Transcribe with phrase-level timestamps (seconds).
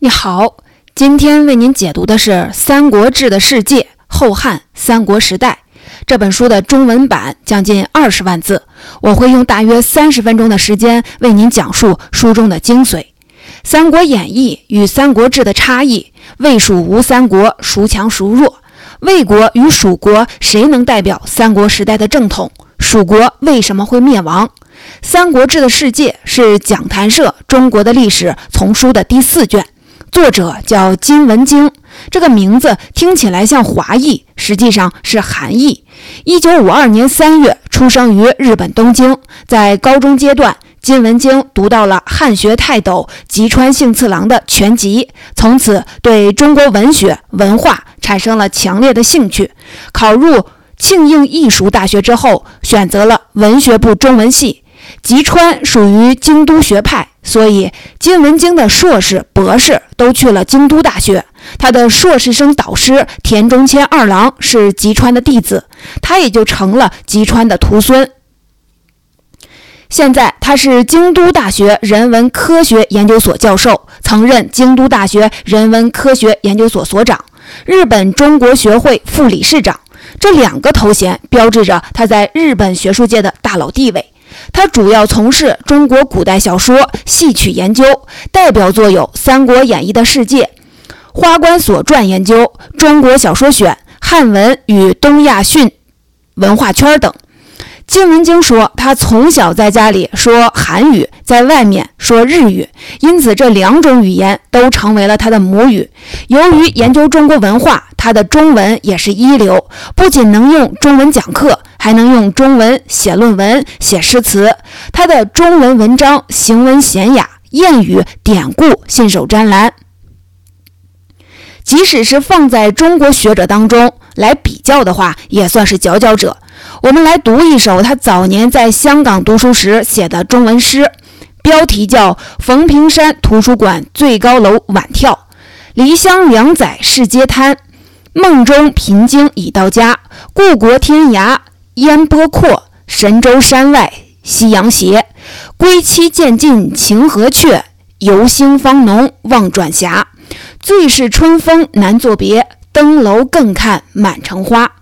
[0.00, 0.58] 你好，
[0.94, 5.58] 今天为您解读的是《三国志的世界：后汉三国时代》
[6.06, 8.62] 这本书的中文版，将近二十万字。
[9.00, 12.98] 我会用大约三十分钟的时间为您讲述书中的精髓。
[13.64, 18.58] 《三国演义》与《三国志》的差异：魏蜀吴三国孰强孰弱？
[19.00, 22.52] 魏国与蜀国谁能代表三国时代的正统？
[22.78, 24.46] 蜀国为什么会灭亡？
[25.02, 29.66] 《三国志的世界》是讲谈社中国的历史丛书的第四卷。
[30.10, 31.70] 作者叫金文京，
[32.10, 35.84] 这个名字听起来像华裔，实际上是韩裔。
[36.24, 39.16] 一九五二年三月出生于日本东京。
[39.46, 49.52] 在高中阶段，金文京读到了汉学泰斗吉川幸次郎的全集，从此对中国文学文化产生了强烈的兴趣。
[49.92, 54.62] 考入庆应义塾大学之后，选择了文学部中文系。
[55.02, 57.08] 吉川属于京都学派。
[57.28, 61.26] 所以，金文京的硕士、博士都去了京都大学。
[61.58, 65.66] 他的硕士生导师田中谦二郎是吉川的弟子，
[66.00, 68.10] 他也就成了吉川的徒孙。
[69.90, 77.22] 现在，他是京都大学人文科学研究所教授，曾任京都大学人文科学研究所所长、
[77.66, 79.78] 日本中国学会副理事长。
[80.18, 84.12] 这两个头衔标志着他在日本学术界的大佬地位。
[84.52, 87.84] 他主要从事中国古代小说、戏曲研究，
[88.30, 90.42] 代表作有《三国演义的世界》
[91.12, 92.42] 《花冠所传研究》
[92.76, 95.70] 《中国小说选》《汉文与东亚训
[96.34, 97.12] 文化圈》等。
[97.86, 102.68] 金文京说，他从小在家里说韩语，在外面说日语，
[103.00, 105.88] 因此这两种语言都成为了他的母语。
[106.26, 114.50] 由于研究中国文化，他的中文也是一流，不仅能用中文讲课，还能用中文写论文、写诗词。
[114.92, 119.74] 他的中文文章行文娴雅，谚语典故信手拈来。
[121.64, 126.38] 即使是放在中国学者当中来比较的话，也算是佼佼者。
[126.82, 130.90] 我们来读一首他早年在香港读书时写的中文诗，
[131.42, 135.10] 标题叫《冯平山图书馆最高楼晚眺》。
[135.74, 137.56] 离乡两载事皆贪，
[138.18, 139.96] 梦中贫经已到家。
[140.32, 141.38] 故国天涯
[141.74, 143.92] 烟波阔，神州山外
[144.24, 145.06] 夕阳斜。
[145.56, 147.64] 归期渐近情何却？
[147.98, 150.08] 游兴方浓望转霞。
[150.58, 154.72] 最是春风难作别，登楼更看满城花。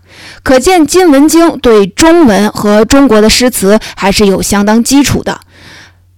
[0.43, 5.41] 可见金文京对中文和中国的诗词还是有相当基础的。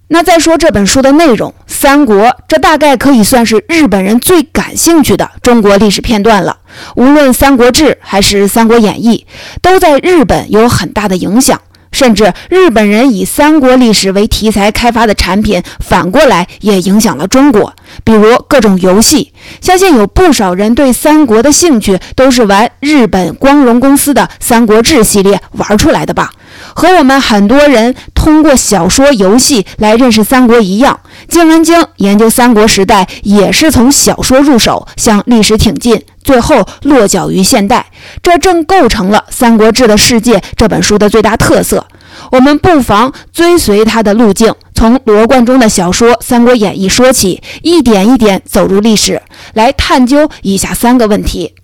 [0.09, 2.17] 那再说这本书的内容，《三国》
[2.49, 6.59] 这大概可以算是日本人最感兴趣的中国历史片段了。
[6.97, 9.27] 无论《三国志》还是《三国演义》，
[9.61, 11.61] 都在日本有很大的影响。
[11.91, 17.75] 甚至日本人以三国历史为题材开发的产品，反过来也影响了中国。
[18.05, 19.33] 比如各种游戏，
[19.63, 26.31] 相信有不少人对三国的兴趣都是玩日本光荣公司的《三国志》系列玩出来的吧？
[26.75, 37.87] 和我们很多人通过小说、游戏来认识三国一样，金文京研究三国时代也是从小说入手，向历史挺进，最后落脚于现代。
[38.23, 41.87] 这正构成了《三国志的世界》这本书的最大特色。
[42.33, 49.23] 我们不妨追随他的路径，从罗贯中的小说《三国演义》说起，一点一点走入历史，
[49.55, 51.55] 来探究以下三个问题。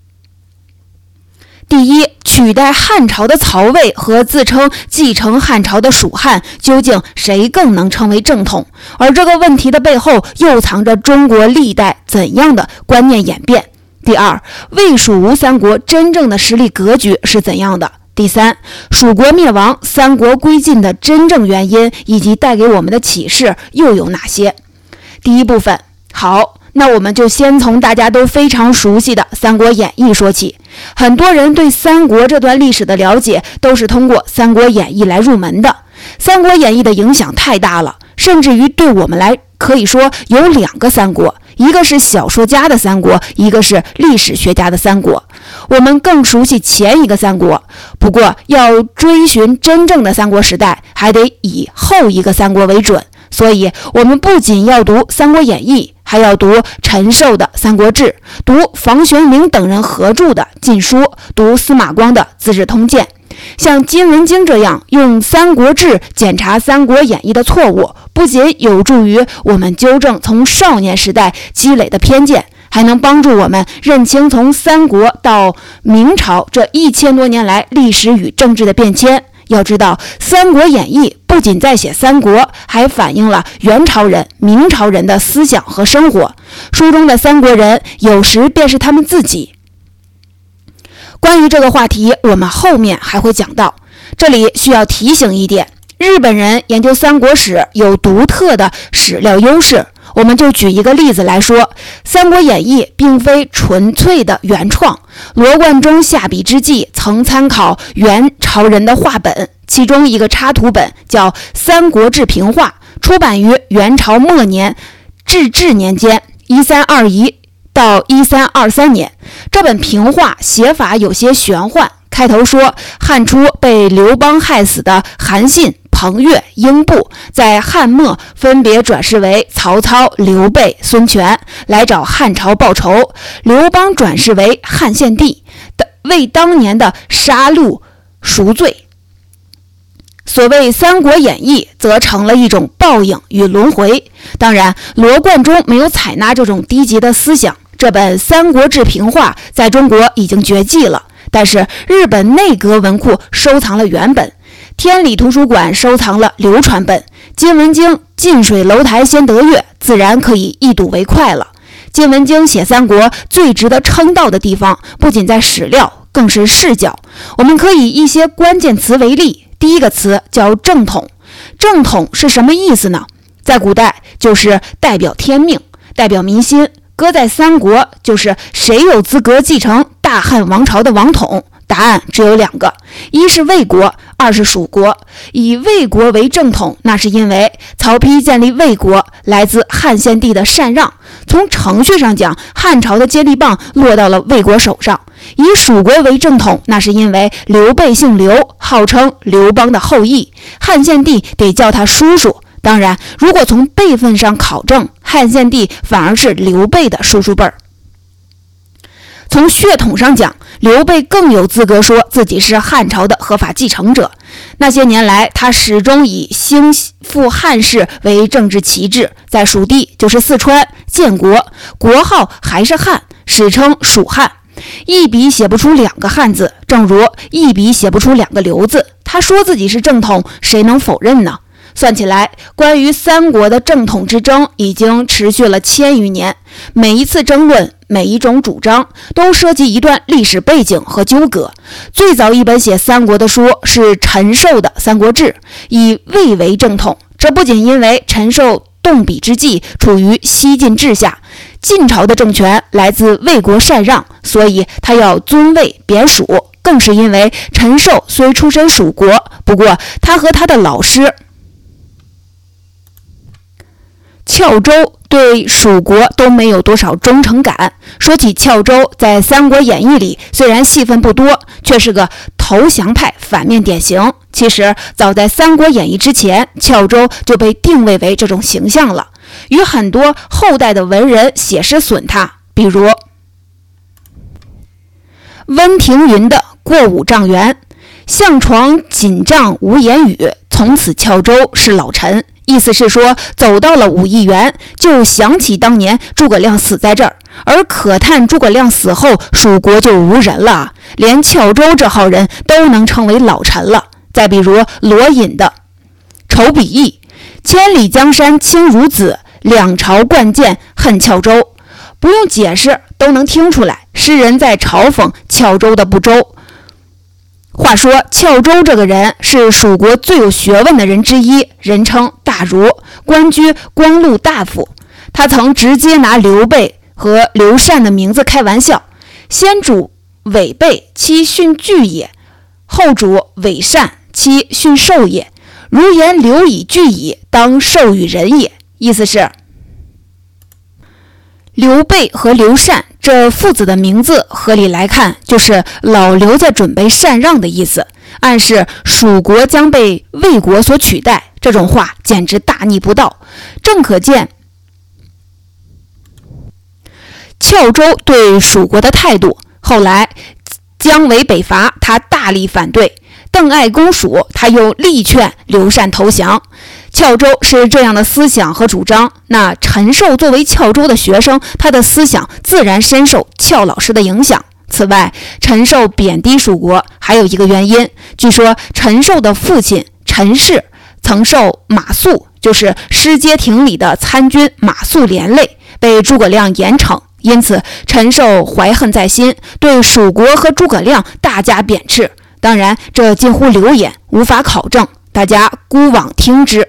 [1.68, 8.66] 第一，取代汉朝的曹魏和自称继承汉朝的蜀汉，究竟谁更能称为正统？
[8.98, 13.70] 而这个问题的背后，又藏着中国历代怎样的观念演变？
[14.04, 17.90] 第二，魏蜀吴三国真正的实力格局是怎样的？
[18.14, 18.56] 第三，
[18.90, 24.54] 蜀国灭亡、三国归晋的真正原因以及带给我们的启示又有哪些？
[25.22, 25.80] 第一部分，
[26.12, 26.54] 好。
[26.74, 30.56] 那我们就先从大家都非常熟悉的《三国演义》说起。
[30.94, 35.68] 很多人对三国这段历史的了解，都是通过《三国演义》来入门的。
[36.18, 45.22] 《三国演义》的影响太大了，甚至于对我们来可以说有两个三国：一个是小说家的三国，一个是历史学家的三国。
[45.68, 47.62] 我们更熟悉前一个三国，
[48.00, 53.02] 不过要追寻真正的三国时代，还得以后一个三国为准。
[53.34, 55.90] 所以，我们不仅要读《三国演义》。
[56.06, 58.04] 还要读陈寿的《三国志》，
[58.44, 60.98] 读房玄龄等人合著的《晋书》，
[61.34, 63.08] 读司马光的《资治通鉴》。
[63.56, 79.24] 像金文京这样用《三国志》检查《三国演义》的错误，不仅有助于我们纠正从少年时代积累的偏见，还能帮助我们认清从三国到明朝这一千多年来历史与政治的变迁。
[79.48, 86.34] 要知道，《三国演义》不仅在写三国，还反映了元朝人、明朝人的思想和生活。
[86.72, 89.54] 书中的三国人，有时便是他们自己。
[91.20, 93.74] 关于这个话题，我们后面还会讲到。
[94.16, 95.66] 这里需要提醒一点：
[95.98, 99.86] 日本人研究三国史有独特的史料优势。
[100.14, 101.58] 我们就举一个例子来说，
[102.04, 104.96] 《三国演义》并非纯粹的原创。
[105.34, 114.76] 罗贯中下笔之际，曾参考元朝人的话本，其中一个插图本叫《三国志平话》，出版于元朝末年
[115.24, 117.40] 至治年间（一三二一
[117.72, 119.10] 到一三二三年）。
[119.50, 125.74] 这本平话写法有些玄幻，开头说汉初被刘邦害死的韩信。
[125.90, 131.38] 彭越、英布在汉末分别转世为曹操、刘备、孙权，
[131.68, 133.12] 来找汉朝报仇。
[133.44, 135.44] 刘邦转世为汉献帝，
[136.02, 137.80] 为当年的杀戮
[138.20, 138.86] 赎罪。
[140.26, 144.10] 所谓《三国演义》，则成了一种报应与轮回。
[144.36, 147.56] 当然，罗贯中没有采纳这种低级的思想。
[147.78, 154.32] 这本《三国志平话》在中国已经绝迹了，但是日本内阁文库收藏了原本。
[154.76, 156.98] 天理图书馆收藏了流传本
[157.36, 161.48] 《金文京近水楼台先得月》，自然可以一睹为快了。
[161.92, 166.98] 金文京写三国最值得称道的地方，不仅在史料，更是视角。
[167.38, 171.08] 我们可以一些关键词为例，第一个词叫正统。
[171.56, 173.06] 正统是什么意思呢？
[173.44, 175.60] 在古代就是代表天命，
[175.94, 176.68] 代表民心。
[176.96, 181.44] 搁在三国，就是谁有资格继承大汉王朝的王统？
[181.66, 182.74] 答案只有两个，
[183.10, 184.96] 一是魏国，二是蜀国。
[185.32, 190.92] 以魏国为正统，那是因为曹丕建立魏国来自汉献帝的禅让。
[191.26, 195.00] 从程序上讲，汉朝的接力棒落到了魏国手上。
[195.36, 200.30] 以蜀国为正统，那是因为刘备姓刘，号称刘邦的后裔，
[200.60, 202.36] 汉献帝得叫他叔叔。
[202.64, 207.54] 当然，如果从辈分上考证，汉献帝反而是刘备的叔叔辈儿。
[209.28, 214.12] 从血统上讲，刘备更有资格说自己是汉朝的合法继承者。
[214.58, 216.72] 那些年来，他始终以兴
[217.02, 221.46] 复汉室为政治旗帜，在蜀地就是四川建国，
[221.78, 224.30] 国号还是汉，史称蜀汉。
[224.86, 228.86] 一笔写不出两个汉字，正如一笔写不出两个刘字。
[229.02, 231.40] 他说自己是正统，谁能否认呢？
[231.74, 236.36] 算起来，关于三国的正统之争已经持续了千余年。
[236.72, 241.52] 每一次争论，每一种主张，都涉及一段历史背景和纠葛。
[241.92, 245.24] 最早一本写三国的书是陈寿的《三国志》，
[245.68, 246.96] 以魏为正统。
[247.18, 251.18] 这不仅因为陈寿动笔之际处于西晋治下，
[251.60, 256.24] 晋朝的政权来自魏国禅让，所以他要尊魏贬蜀；
[256.62, 259.08] 更是因为陈寿虽出身蜀国，
[259.44, 261.12] 不过他和他的老师。
[264.36, 264.72] 翘州
[265.08, 267.74] 对蜀国都没有多少忠诚感。
[268.00, 274.12] 说起翘州，在《三国演义》里虽然戏份不多，却是个投降派反面典型。
[274.32, 279.10] 其实早在《三国演义》之前，翘州就被定位为这种形象了，
[279.50, 282.90] 与很多后代的文人写诗损他，比如
[285.46, 287.52] 温庭筠的《过五丈原》
[288.08, 303.84] ：“向床锦帐无言语，从此翘州是老臣。”意思是说，走到了武义园，就想起当年诸葛亮死在这儿，而可叹诸葛亮死后，蜀国就无人了，连翘州这号人都能称为老臣了。
[304.12, 305.54] 再比如罗隐的
[306.34, 307.00] 《仇笔意》
[307.42, 311.50] ：“千里江山轻如子，两朝冠剑恨翘州。”
[311.98, 316.34] 不用解释都能听出来，诗人在嘲讽翘州的不周。
[317.50, 322.68] 话说，翘州这个人是蜀国最有学问的人之一，人称假如，
[323.04, 324.68] 官居光禄大夫。
[325.12, 328.82] 他曾直接拿刘备和刘禅的名字开玩笑
[329.30, 329.92] ：“先主
[330.24, 332.08] 伪备，其训惧也；
[332.66, 335.30] 后主伪善，其训授也。
[335.70, 339.30] 如言刘以具矣，当授与人也。”意思是。
[341.54, 347.86] 刘备和刘禅这父子的名字，合理来看就是老刘在准备禅让的意思，
[348.20, 351.32] 暗示蜀国将被魏国所取代。
[351.40, 353.18] 这种话简直大逆不道，
[353.62, 354.30] 正可见
[357.38, 359.38] 翘州对蜀国的态度。
[359.60, 360.08] 后来
[360.78, 362.86] 姜维北伐，他大力反对；
[363.30, 366.42] 邓艾攻蜀，他又力劝刘禅投降。
[366.90, 374.42] 翘州是这样的思想和主张，那陈寿作为翘州的学生，他的思想自然深受翘老师的影响。
[374.68, 380.64] 此外，陈寿贬低蜀国还有一个原因，据说陈寿的父亲陈氏
[381.02, 392.10] 曾受马谡，就是失街亭里的参军马谡连累，被诸葛亮严惩，因此陈寿怀恨在心，对蜀国和诸葛亮大加贬斥。
[392.40, 396.60] 当然，这近乎流言，无法考证，大家姑妄听之。《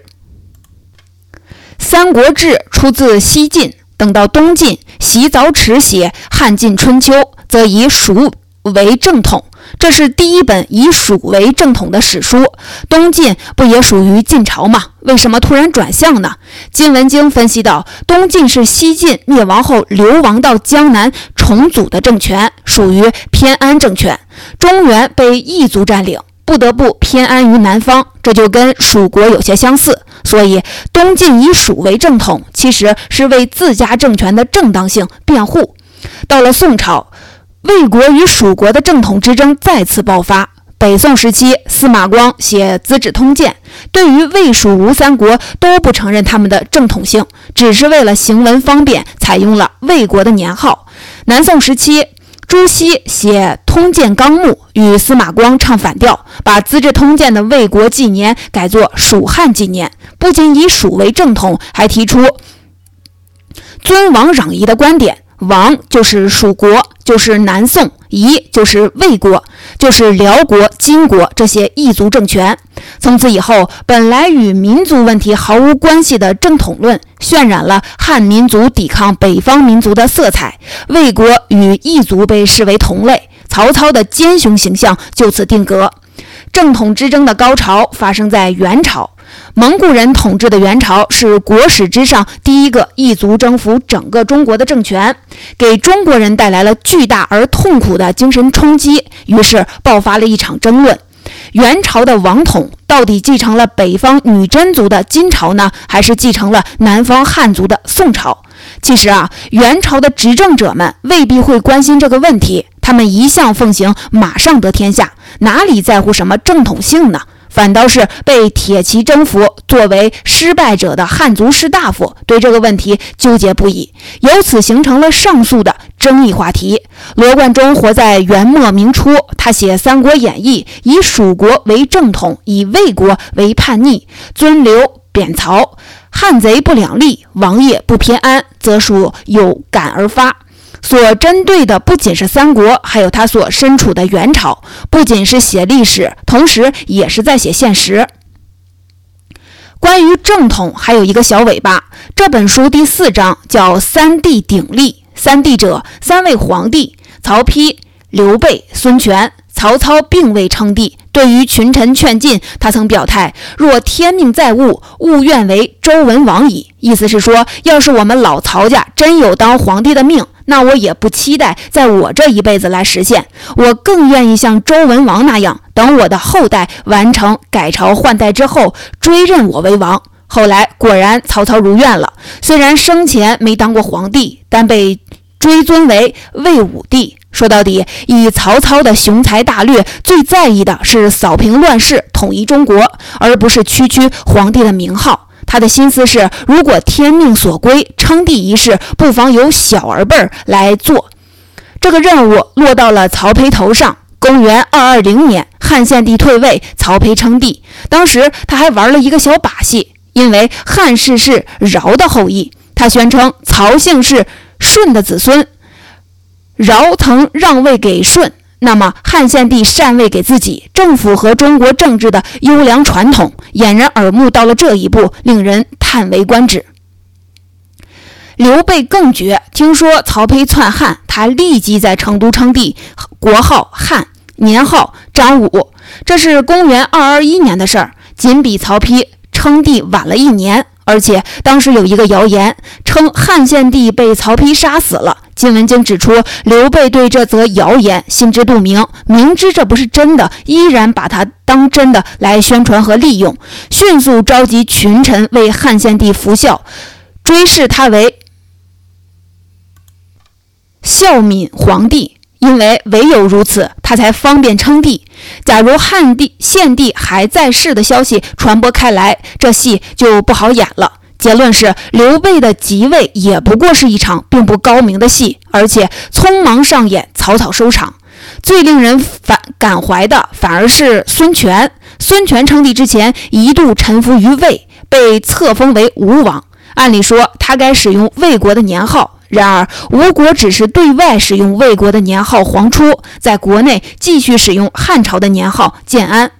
[1.77, 7.13] 三国志》出自西晋，等到东晋，洗澡池写《汉晋春秋》，
[7.55, 8.33] 则以蜀
[8.63, 9.45] 为正统，
[9.79, 12.43] 这是第一本以蜀为正统的史书。
[12.89, 14.87] 东晋不也属于晋朝吗？
[15.03, 16.35] 为什么突然转向呢？
[16.73, 24.19] 金文京分析到：东晋是西晋灭亡后流亡到江南重组的政权，属于偏安政权。
[24.59, 30.01] 中原被异族占领，不得不偏安于南方，这就跟蜀国有些相似。
[30.25, 35.77] 所以，东晋以蜀为正统，其实是为自家政权的正当性辩护。
[36.27, 37.07] 到了宋朝，
[37.67, 40.49] 魏国与蜀国的正统之争再次爆发。
[40.77, 43.51] 北宋时期，司马光写《资治通鉴》，
[43.91, 50.85] 对于魏、蜀、吴三国都不承认他们的正统性，只是为了行文方便，采用了魏国的年号。
[51.25, 52.05] 南宋时期，
[52.45, 62.27] 朱熹写《通鉴纲目》，与司马光唱反调，把《资治通鉴》的魏国纪年改作蜀汉纪年，不仅以蜀为正统，还提出
[63.81, 65.23] 尊王攘夷的观点。
[65.39, 69.41] 王就是蜀国，就是南宋；夷就是魏国，
[69.77, 72.57] 就是辽国、金国这些异族政权。
[72.99, 80.59] 从此以后，本来与民族问题毫无关系的正统论，渲染了汉民族抵抗北方民族的色彩。
[80.89, 85.91] 魏国与异族被视为同类，曹操的奸雄形象就此定格。
[86.51, 89.11] 正统之争的高潮发生在元朝。
[89.53, 95.15] 蒙古人统治的元朝是国史之上第一个异族征服整个中国的政权，
[95.57, 99.05] 给中国人带来了巨大而痛苦的精神冲击。
[99.27, 100.99] 于是爆发了一场争论：
[101.53, 108.43] 元朝的王统到底继承了北方女真族的金朝呢，还是继承了南方汉族的宋朝？
[108.81, 117.21] 其实啊，元朝的执政者们未必会关心这个问题，他们一向奉行马上得天下，哪里在乎什么正统性呢？
[117.55, 126.81] 反倒是被铁骑征服，作为失败者的汉族士大夫对这个问题纠结不已，由此形成了上述的争议话题。
[127.15, 135.77] 罗贯中活在元末明初，他写《三国演义》，以蜀国为正统，以魏国为叛逆，尊刘贬曹，
[136.09, 140.35] 汉贼不两立，王爷不偏安，则属有感而发。
[140.85, 144.63] 所针对的不仅是三国，还有他所身处的元朝。
[144.91, 148.05] 不仅是写历史，同时也是在写现实。
[149.79, 151.85] 关于正统，还有一个小尾巴。
[152.15, 155.03] 这本书第四章叫“三帝鼎立”。
[155.15, 157.77] 三帝者，三位皇帝：曹丕、
[158.11, 159.31] 刘备、孙权。
[159.51, 160.97] 曹操并未称帝。
[161.11, 170.23] 对于群臣劝进，他曾表态：“若天命在物，勿愿为周文王矣。”意思是说，要是我们老曹家真有当皇帝的命。
[170.45, 173.25] 那我也不期待在我这一辈子来实现，
[173.57, 180.01] 我更愿意像周文王那样，等我的后代完成改朝换代之后，追认我为王。
[180.27, 184.99] 后来果然曹操如愿了，虽然生前没当过皇帝，但被
[185.39, 187.17] 追尊为魏武帝。
[187.31, 192.81] 说到底，以曹操的雄才大略，最在意的是扫平乱世，统一中国，
[193.19, 195.24] 而不是区区皇帝的名号。
[195.45, 201.09] 他的心思是，如果天命所归，称帝一事不妨由小儿辈儿来做。
[201.79, 203.97] 这个任务落到了曹丕头上。
[204.17, 207.61] 公元二二零年，汉献帝退位，曹丕称帝。
[207.89, 214.25] 当时他还玩了一个小把戏，因为汉氏是尧的后裔，他宣称曹姓是
[214.59, 215.47] 舜的子孙，
[216.57, 218.33] 尧曾让位给舜。
[218.59, 224.29] 那么汉献帝禅位给自己，正符合中国政治的优良传统，掩人耳目。
[224.29, 226.65] 到了这一步，令人叹为观止。
[228.37, 232.75] 刘备更绝，听说曹丕篡汉，他立即在成都称帝，
[233.19, 234.07] 国号汉，
[234.37, 235.71] 年号张武。
[236.03, 240.65] 这是公元二二一年的事儿，仅比曹丕称帝晚了一年。
[240.85, 245.17] 而且当时有一个谣言称汉献帝被曹丕杀死了。
[245.35, 246.13] 金文京指出，
[246.45, 253.35] 刘备对这则谣言心知肚明，明知这不是真的，依然把它当真的来宣传和利用，
[253.69, 256.63] 迅速召集群臣为汉献帝服孝，
[257.21, 258.19] 追谥他为
[260.81, 262.17] 孝敏皇帝。
[262.45, 265.03] 因为唯有如此，他才方便称帝。
[265.43, 270.93] 假如汉帝、献帝还在世的消息传播开来，这戏就不好演了。
[271.17, 277.95] 结论是，刘备的即位也不过是一场并不高明的戏，而且匆忙上演，草草收场。
[278.43, 281.71] 最令人反感怀的，反而是孙权。
[281.99, 286.43] 孙权称帝之前，一度臣服于魏，被册封为吴王。
[286.75, 289.19] 按理说，他该使用魏国的年号。
[289.27, 296.31] 然而，吴国只是对外使用魏国的年号“黄初”，在国内继续使用汉朝的年号“建安”。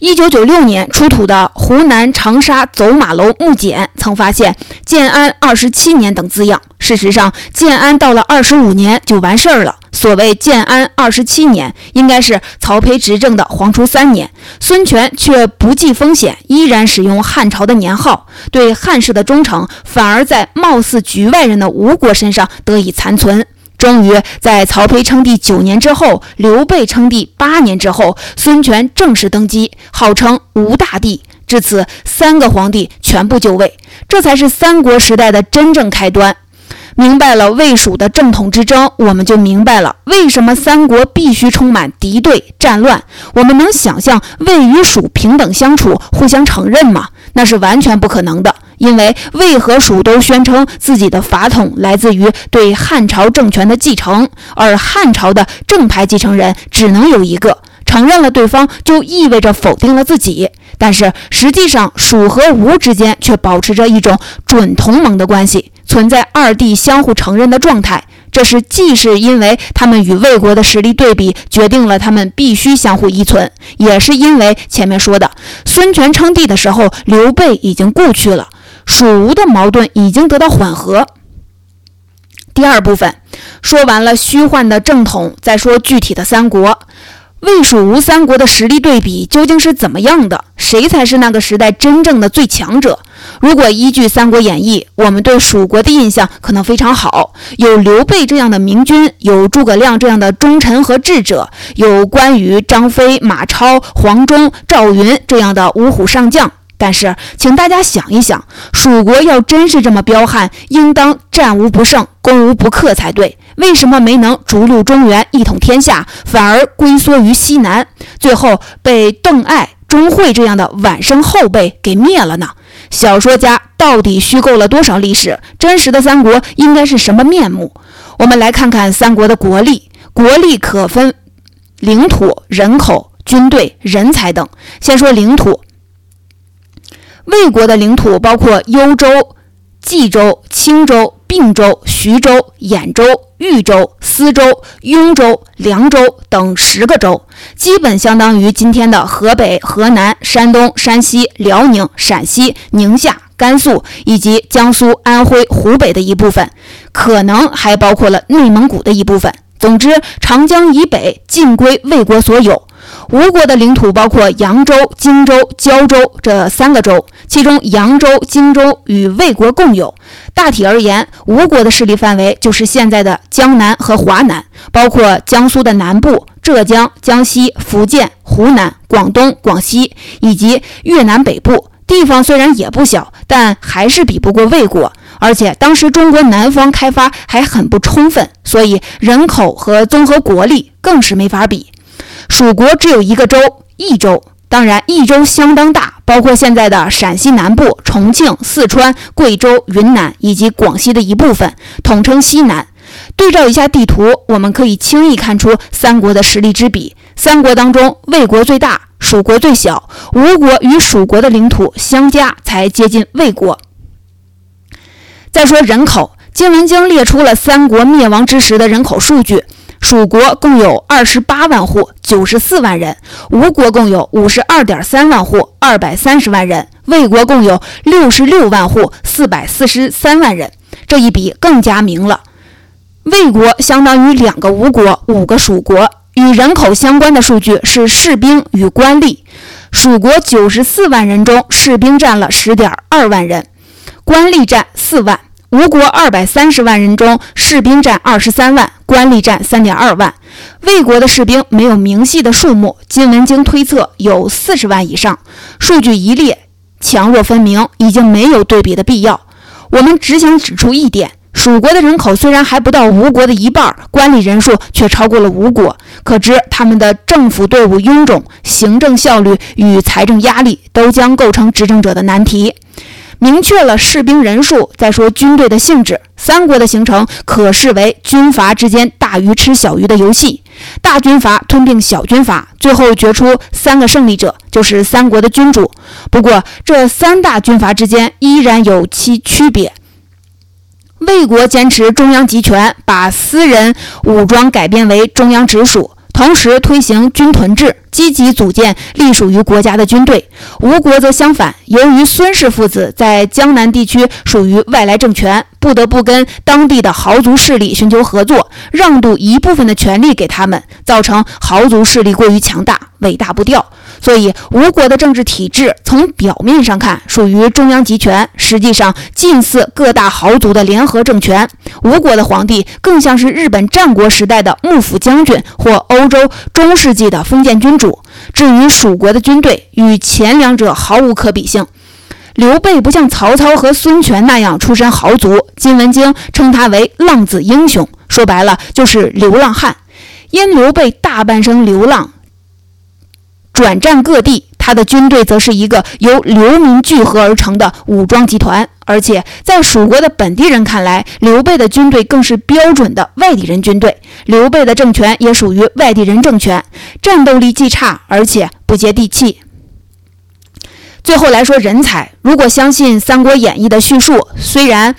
[0.00, 4.54] 一九九六年出土的湖南长沙走马楼木简曾发现
[4.86, 6.62] “建安二十七年”等字样。
[6.78, 9.74] 事实上，建安到了二十五年就完事儿了。
[9.90, 14.30] 所谓“建安二十七年”，应该是曹丕执政的黄初三年。
[14.60, 23.44] 孙权却不计风险，依然使用汉朝的年号，对汉室的忠诚反而在貌似局外人的吴国身上得以残存。
[23.78, 31.22] 终于在曹丕称帝九年之后，刘备称帝八年之后，孙权正式登基，号称吴大帝。
[31.46, 36.36] 至此，三个皇帝全部就位，这才是三国时代的真正开端。
[36.96, 43.04] 明白了魏蜀的正统之争，我们就明白了为什么三国必须充满敌对战乱。
[43.34, 47.08] 我们能想象魏与蜀平等相处、互相承认吗？
[47.34, 48.54] 那是完全不可能的。
[48.78, 57.58] 因为魏和蜀都宣称自己的法统来自于对汉朝政权的继承，而汉朝的正牌继承人只能有一个。
[57.84, 60.50] 承认了对方，就意味着否定了自己。
[60.76, 68.04] 但是实际上，蜀和吴之间却保持着一种准同盟的关系，存在二地相互承认的状态。
[68.30, 75.30] 这是既是因为他们与魏国的实力对比决定了他们必须相互依存，也是因为前面说的
[75.64, 78.48] 孙权称帝的时候，刘备已经故去了。
[78.88, 81.06] 蜀吴的矛盾已经得到缓和。
[82.54, 83.14] 第二部分
[83.62, 86.80] 说完了虚幻的正统，再说具体的三国。
[87.40, 90.44] 魏蜀吴三国的实力对比究竟是怎么样的？
[90.56, 92.98] 谁才是那个时代真正的最强者？
[93.40, 106.50] 如果依据《三国演义》，我们对蜀国的印象可能非常好，有刘备这样的明君，有诸葛亮这样的忠臣和智者，有关羽、张飞、马超、黄忠、赵云这样的五虎上将。
[106.78, 108.42] 但是，请大家想一想，
[108.72, 113.36] 蜀国要真是这么彪悍，应当战无不胜、攻无不克才对。
[113.56, 117.88] 为什么没能逐鹿中原、一统天下，反而龟缩于西南，
[118.20, 122.50] 最后被邓艾、钟会这样的晚生后辈给灭了呢？
[122.90, 125.40] 小说家到底虚构了多少历史？
[125.58, 127.74] 真实的三国应该是什么面目？
[128.20, 129.90] 我们来看看三国的国力。
[130.12, 131.14] 国力可分
[131.80, 134.48] 领土、人口、军队、人才等。
[134.80, 135.60] 先说领土。
[137.28, 139.06] 魏国的领土包括幽州、
[139.82, 143.04] 冀州、青州、并州、徐州、兖州、
[143.36, 145.98] 豫州、司州、雍州、凉州
[146.30, 147.20] 等十个州，
[147.54, 156.50] 基本相当于今天的河北、河南、山东、山西、辽宁、陕西、宁夏、甘肃以及江苏、安徽、湖北的一部分，
[156.92, 159.30] 可能还包括了内蒙古的一部分。
[159.58, 162.67] 总之，长江以北尽归魏国所有。
[163.10, 169.94] 吴国的领土包括扬州、荆州、胶州这三个州，其中扬州、荆州与魏国共有。
[170.34, 181.70] 大体而言，吴国的势力范围就是现在的江南和华南，包括江苏的南部、浙江、江西、福建、湖南、广东、广西以及越南北部。
[181.86, 184.92] 地方虽然也不小，但还是比不过魏国。
[185.18, 191.72] 而且当时中国南方开发还很不充分，所以人口和综合国力更是没法比。
[192.28, 193.38] 蜀国只有一个州，
[193.76, 194.22] 益州。
[194.50, 202.66] 当然，益州相当大，包括现在的陕西南部、重庆、四川、贵州、云南以及广西的一部分，统称西南。
[203.14, 206.96] 对照一下地图，我们可以轻易看出三国的实力之比。
[207.14, 209.90] 三国当中，魏国最大，蜀国最小。
[210.14, 213.58] 吴国与蜀国的领土相加，才接近魏国。
[215.30, 219.44] 再说人口，《金文经》列出了三国灭亡之时的人口数据。
[219.80, 222.94] 蜀国共有二十八万户，九十四万人；
[223.30, 230.52] 吴国共有五十二点三万户，二百三十万人；魏国共有六十六万户，四百四十三万人。
[230.86, 232.20] 这一比更加明了，
[233.04, 235.90] 魏国相当于两个吴国，五个蜀国。
[236.14, 239.18] 与人口相关的数据是士兵与官吏。
[239.70, 243.46] 蜀国九十四万人中，士兵占了十点二万人，
[244.02, 245.20] 官吏占四万。
[245.50, 250.12] 吴国二百三十万人中，士兵占二十三万，官吏占三点二万。
[250.60, 255.18] 魏国的士兵没有明细的数目，金文经推测有四十万以上。
[255.58, 256.38] 数据一列，
[256.80, 259.18] 强弱分明，已经没有对比的必要。
[259.70, 272.54] 我们只想指出一点：蜀国的人口虽然还不到吴国的一半，官吏人数却超过了吴国，可知他们的政府队伍臃肿，行政效率与财政压力都将构成执政者的难题。
[273.18, 274.70] 明确了士兵人数。
[274.76, 280.42] 再说军队的性质，三国的形成可视为军阀之间大鱼吃小鱼的游戏，
[280.80, 285.70] 大军阀吞并小军阀，最后决出三个胜利者，就是三国的君主。
[286.10, 289.72] 不过，这三大军阀之间依然有其区别。
[290.98, 295.92] 魏国坚持中央集权，把私人武装改编为中央直属。
[296.12, 300.28] 同时推行军屯制，积极组建隶属于国家的军队。
[300.60, 313.64] 吴国则相反，由于孙氏父子在江南地区属于外来政权，不得不跟当地的豪族势力寻求合作，让渡一部分的权力给他们，造成豪族势力过于强大，尾大不掉。
[314.00, 321.48] 所以，吴国的政治体制从表面上看属于中央集权，实际上近似各大豪族的联合政权。
[321.82, 328.02] 吴国的皇帝更像是日本战国时代的幕府将军或欧洲中世纪的封建君主。
[328.32, 331.66] 至于蜀国的军队，与前两者毫无可比性。
[332.34, 339.76] 刘备不像曹操和孙权那样出身豪族，金文经称他为浪子英雄，说白了就是流浪汉。
[340.30, 342.12] 因刘备大半生流浪。
[343.52, 348.68] 转战各地，他的军队则是一个由流民聚合而成的武装集团。
[348.84, 353.96] 而且在蜀国的本地人看来，刘备的军队更是标准的外地人军队。
[354.26, 356.62] 刘备的政权也属于外地人政权，
[357.00, 359.38] 战斗力既差，而且不接地气。
[361.02, 364.94] 最后来说人才，如果相信《三国演义》的叙述，虽然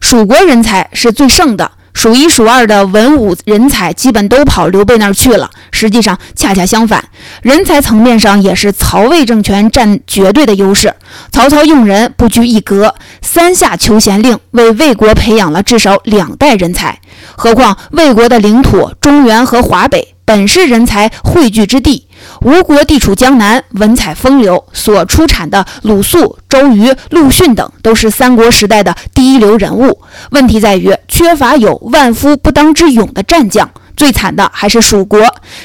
[0.00, 1.70] 蜀国人才是最盛的。
[1.94, 5.50] 数一数二的文武人才基本都跑刘备那儿去了。
[5.70, 7.04] 实际上，恰恰相反，
[7.42, 10.94] 人才层面上也是曹魏政权占绝对的优势。
[11.30, 16.98] 曹操用人不拘一格，三下求贤令，为魏国培养了至少两代人才。
[17.36, 22.08] 何况魏国的领土中原和华北本是人才汇聚之地。
[22.42, 30.00] 吴国地处江南，文采风流，所出产的鲁肃、周瑜、陆逊等都是三国时代的第一流人物。
[30.30, 33.70] 问题在于缺乏有万夫不当之勇的战将。
[33.94, 35.20] 最惨的还是蜀国。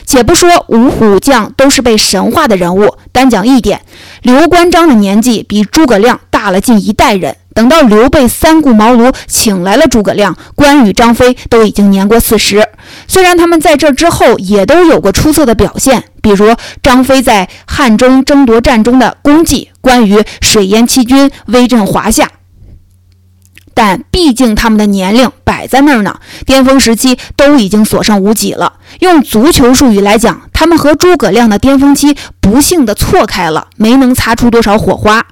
[0.06, 3.82] 且不说五虎将都是被神化的人物，单讲一点，
[4.22, 7.36] 刘关张的年纪比诸葛亮大了近一代人。
[7.58, 12.64] 等到刘备三顾茅庐请来了诸葛亮，关羽、张飞都已经年过四十。
[13.08, 22.30] 虽然他们在这之后也都有过出色的表现，比如张飞在汉中争夺战中的功绩，关羽水淹七军，威震华夏。
[23.74, 28.74] 但毕竟他们的年龄摆在那儿呢，巅峰时期都已经所剩无几了。
[29.00, 35.26] 用足球术语来讲，他们和诸葛亮的巅峰期不幸的错开了，没能擦出多少火花。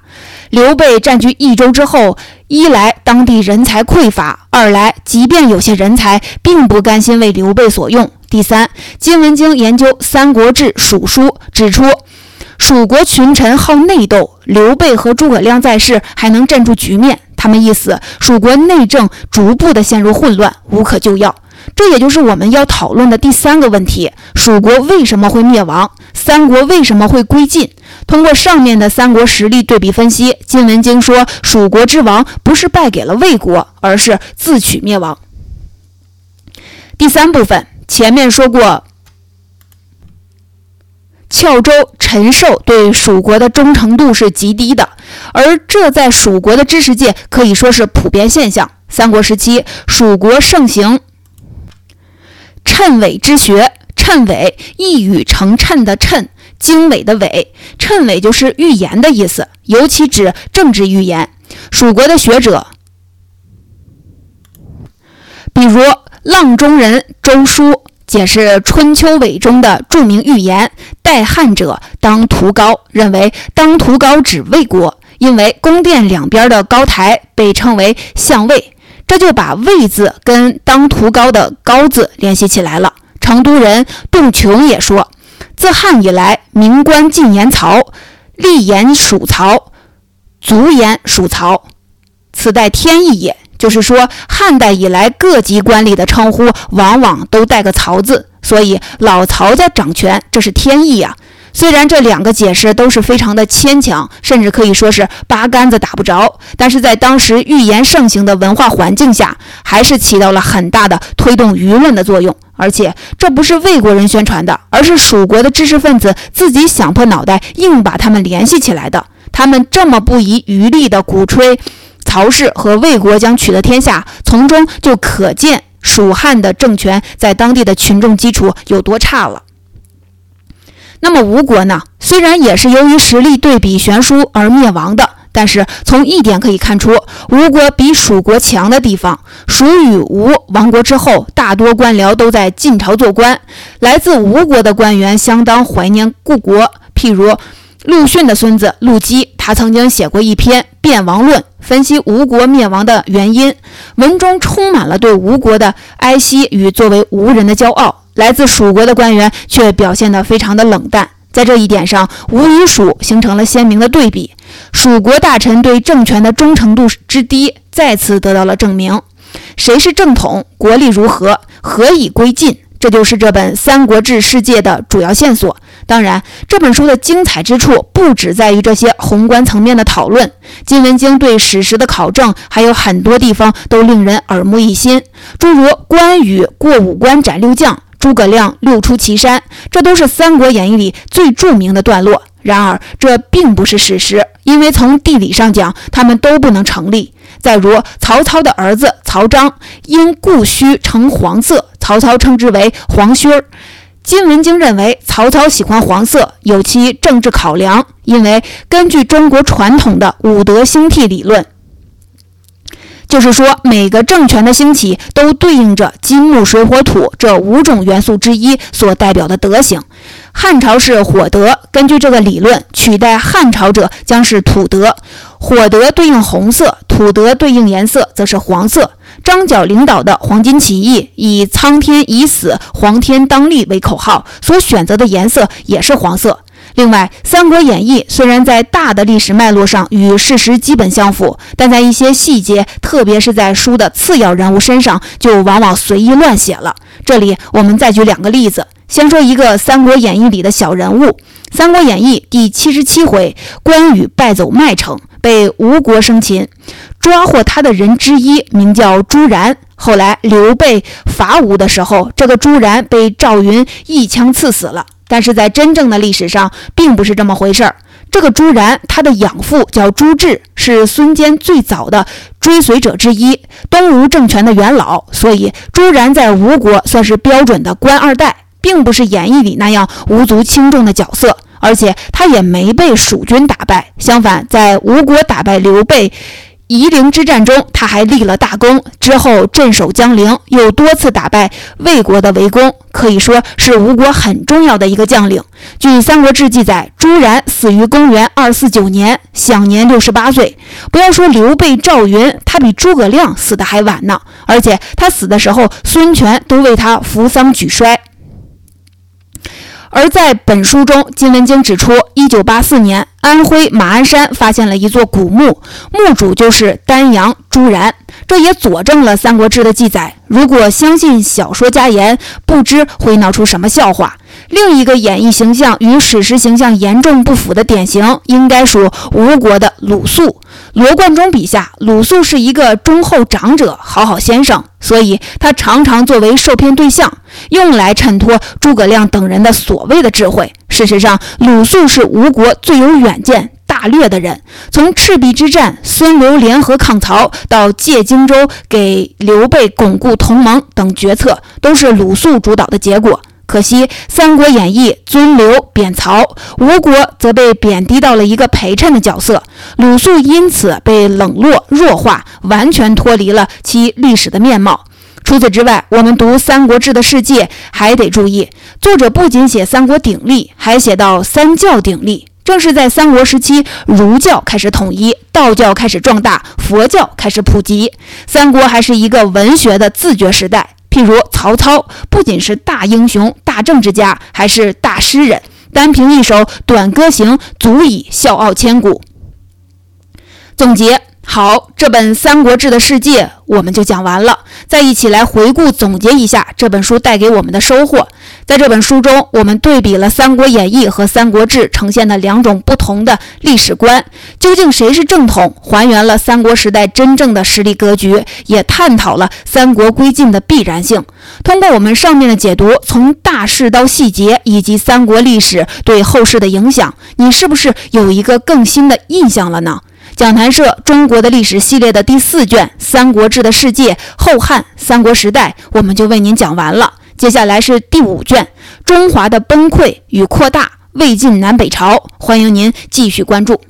[0.50, 2.16] 刘备占据益州之后，
[2.48, 8.10] 一来当地人才匮乏，二来即便有些人才，并不甘心为刘备所用。
[8.28, 11.84] 第三，金文经研究《三国志·蜀书》，指出
[12.58, 17.20] 蜀国群臣好内斗，刘备和诸葛亮在世还能镇住局面。
[17.36, 21.34] 他们意思，蜀国内政逐步的陷入混乱，无可救药。
[21.74, 25.90] 这也就是我们要讨论的第三个问题：蜀国为什么会灭亡？
[26.14, 27.70] 三国为什么会归晋？
[28.06, 35.18] 通过上面的三国实力对比分析，金文经说，蜀国之亡不是败给了魏国，而是自取灭亡。
[36.96, 38.84] 第三部分前面说过，
[41.28, 44.88] 翘州陈寿对蜀国的忠诚度是极低的，
[45.32, 48.70] 而这在蜀国的知识界可以说是普遍现象。
[48.88, 51.00] 三国时期，蜀国盛行。
[52.64, 57.52] 谶纬之学，谶纬一语成谶的谶，经纬的纬，
[57.86, 61.30] 谶纬就是预言的意思，尤其指政治预言。
[61.70, 62.66] 蜀国的学者，
[65.54, 65.80] 比如
[66.24, 70.72] 阆中人周书，解释春秋纬中的著名预言
[71.02, 78.72] ：“代汉者，当屠高。”认为当屠高指魏国，因为宫殿两边的高台被称为相位。
[79.06, 82.92] 这就把“魏”字跟当涂高的“高”字联系起来了。
[83.20, 85.10] 成都人杜琼也说
[85.56, 87.92] ：“自汉以来，名官进言曹，
[88.34, 89.72] 立言属曹，
[90.40, 91.64] 卒言属曹，
[92.32, 101.16] 此代天意也。”就是说，汉代以来各级官吏的称呼往往都带个“曹”字，所以老曹家掌权，这是天意呀。
[101.56, 112.36] 虽然这两个解释都是非常的牵强，甚至可以说是八竿子打不着，但是在当时预言盛行的文化环境下，还是起到了很大的推动舆论的作用。
[112.58, 119.06] 而且这不是魏国人宣传的，而是蜀国的知识分子自己想破脑袋硬把他们联系起来的。
[119.32, 121.58] 他们这么不遗余力地鼓吹
[122.04, 129.42] 曹氏和魏国将取得天下，从中就可见蜀汉的政权在当地的群众基础有多差了。
[131.00, 131.80] 那么吴国呢？
[132.00, 136.92] 虽然也是由于实力对比悬殊而灭亡的，但是从一点可以看出，
[137.30, 143.38] 吴国比蜀国强的地方，蜀与吴亡国之后，大多官僚都在晋朝做官。
[143.80, 147.36] 来自吴国的官员相当怀念故国，譬如
[147.84, 153.54] 陆逊的孙子陆基，他曾经写过一篇《变王论》，分析吴国灭亡的原因，
[153.96, 158.05] 文中充满了对吴国的哀惜与作为吴人的骄傲。
[158.16, 161.08] 来自蜀国的官员却表现得非常的冷淡。
[161.32, 164.32] 在这一点上，吴与蜀形成了鲜明的对比。
[164.72, 169.00] 蜀国大臣对政权的忠诚度之低，再次得到了证明。
[169.56, 170.46] 谁是正统？
[170.56, 171.40] 国力如何？
[171.60, 172.58] 何以归晋？
[172.78, 175.56] 这就是这本《三国志世界》的主要线索。
[175.86, 180.30] 当然，这本书的精彩之处不只在于这些宏观层面的讨论。
[180.64, 185.02] 金文京对史实的考证还有很多地方都令人耳目一新，
[185.38, 187.82] 诸如关羽过五关斩六将。
[188.06, 192.22] 诸葛亮六出祁山，这都是《三国演义》里最著名的段落。
[192.40, 197.12] 然而，这并不是事实，因为从地理上讲，他们都不能成立。
[197.40, 199.52] 再如，曹操的儿子曹彰
[199.86, 203.44] 因故须呈黄色，曹操称之为黄须儿。
[204.04, 211.44] 金文京认为，曹操喜欢黄色有其政治考量，因为根据中国传统的五德兴替理论。
[213.08, 219.80] 就是说，每个政权的兴起都对应着金木水火土这五种元素之一所代表的德行。
[220.32, 224.94] 汉朝是火德，根据这个理论，取代汉朝者将是土德。
[225.38, 228.90] 火德对应红色，土德对应颜色则是黄色。
[229.24, 236.40] 张角领导的黄巾起义以“苍天已死，黄天当立”为口号，所选择的颜色也是黄色。
[236.74, 246.74] 另外，《三国演义》虽然在大的历史脉络上与事实基本相符，但在一些细节，特别是在书的次要人物身上，就往往随意乱写了。
[247.04, 248.66] 这里我们再举两个例子。
[248.88, 251.06] 先说一个《三国演义》里的小人物，
[251.50, 256.46] 《三国演义》第七十七回，关羽败走麦城，被吴国生擒，
[257.00, 259.56] 抓获他的人之一名叫朱然。
[259.74, 264.86] 后来刘备伐吴的时候，这个朱然被赵云一枪刺死了。
[265.08, 267.76] 但是在真正的历史上，并不是这么回事儿。
[268.10, 272.06] 这个朱然，他的养父叫朱志，是孙坚最早的
[272.40, 281.36] 追随者之一，东吴政权的元老，所以朱然在吴国算是标准的官二代，并不是演义里那样无足轻重的角色。
[281.58, 286.12] 而且他也没被蜀军打败，相反，在吴国打败刘备。
[286.68, 288.82] 夷陵之战中，他还立了大功。
[288.98, 295.42] 之后镇守江陵，又多次打败魏国的围攻，可以说是吴国很重要的一个将领。
[295.78, 300.58] 据《三国志》记载，朱然死于公元二四九年，享年六十八岁。
[300.90, 304.20] 不要说刘备、赵云，他比诸葛亮死的还晚呢。
[304.46, 308.00] 而且他死的时候，孙权都为他扶丧举衰。
[309.90, 315.60] 而在本书中，金文京指出，一九八四年，安徽马鞍山发现了一座古墓，
[315.92, 317.94] 墓主就是丹阳朱然，
[318.26, 320.14] 这也佐证了《三国志》的记载。
[320.26, 324.16] 如果相信小说家言，不知会闹出什么笑话。
[324.48, 330.40] 另一个演绎形象与史实形象严重不符的典型，应该属吴国的鲁肃。
[330.76, 337.10] 罗贯中笔下，鲁肃是一个忠厚长者、好好先生，所以他常常作为受骗对象，
[337.48, 340.52] 用来衬托诸葛亮等人的所谓的智慧。
[340.68, 344.42] 事实上，鲁肃是吴国最有远见、大略的人。
[344.70, 353.22] 从赤壁之战、孙刘联合抗曹，到借荆州给刘备巩固同盟等决策，都是鲁肃主导的结果。
[353.46, 356.22] 可惜，《三国演义》尊刘贬曹，
[356.58, 359.42] 吴国则被贬低到了一个陪衬的角色，
[359.76, 364.84] 鲁肃因此被冷落弱化，完全脱离了其历史的面貌。
[365.22, 368.48] 除此之外，我们读《三国志》的世界还得注意，
[368.80, 372.28] 作者不仅写三国鼎立，还写到三教鼎立。
[372.44, 377.92] 正是在三国时期，儒教开始统一，道教开始壮大，佛教开始普及，
[378.28, 380.76] 三国还是一个文学的自觉时代。
[380.96, 385.42] 譬如曹操，不仅是大英雄、大政治家，还是大诗人。
[385.70, 389.02] 单凭一首《短歌行》，足以笑傲千古。
[390.56, 391.02] 总结。
[391.28, 394.38] 好，这本《三国志》的世界我们就讲完了。
[394.68, 398.06] 再一起来回顾总结一下这本书带给我们的收获。
[398.46, 404.04] 在这本书中，我们对比了《三国演义》和《三国志》呈现的两种不同的历史观，
[404.38, 405.52] 究竟谁是正统？
[405.60, 411.04] 还原了三国时代真正的实力格局，也探讨了三国归晋的必然性。
[411.42, 419.80] 通过我们上面的解读，从大势到细节，以及三国历史对后世的影响，你是不是有一个更新的印象了呢？
[420.14, 426.92] 讲坛社中国的历史系列的第四卷《三国志的世界后汉三国时代》，我们就为您讲完了。
[427.16, 428.44] 接下来是第五卷
[428.84, 433.60] 《中华的崩溃与扩大魏晋南北朝》，欢迎您继续关注。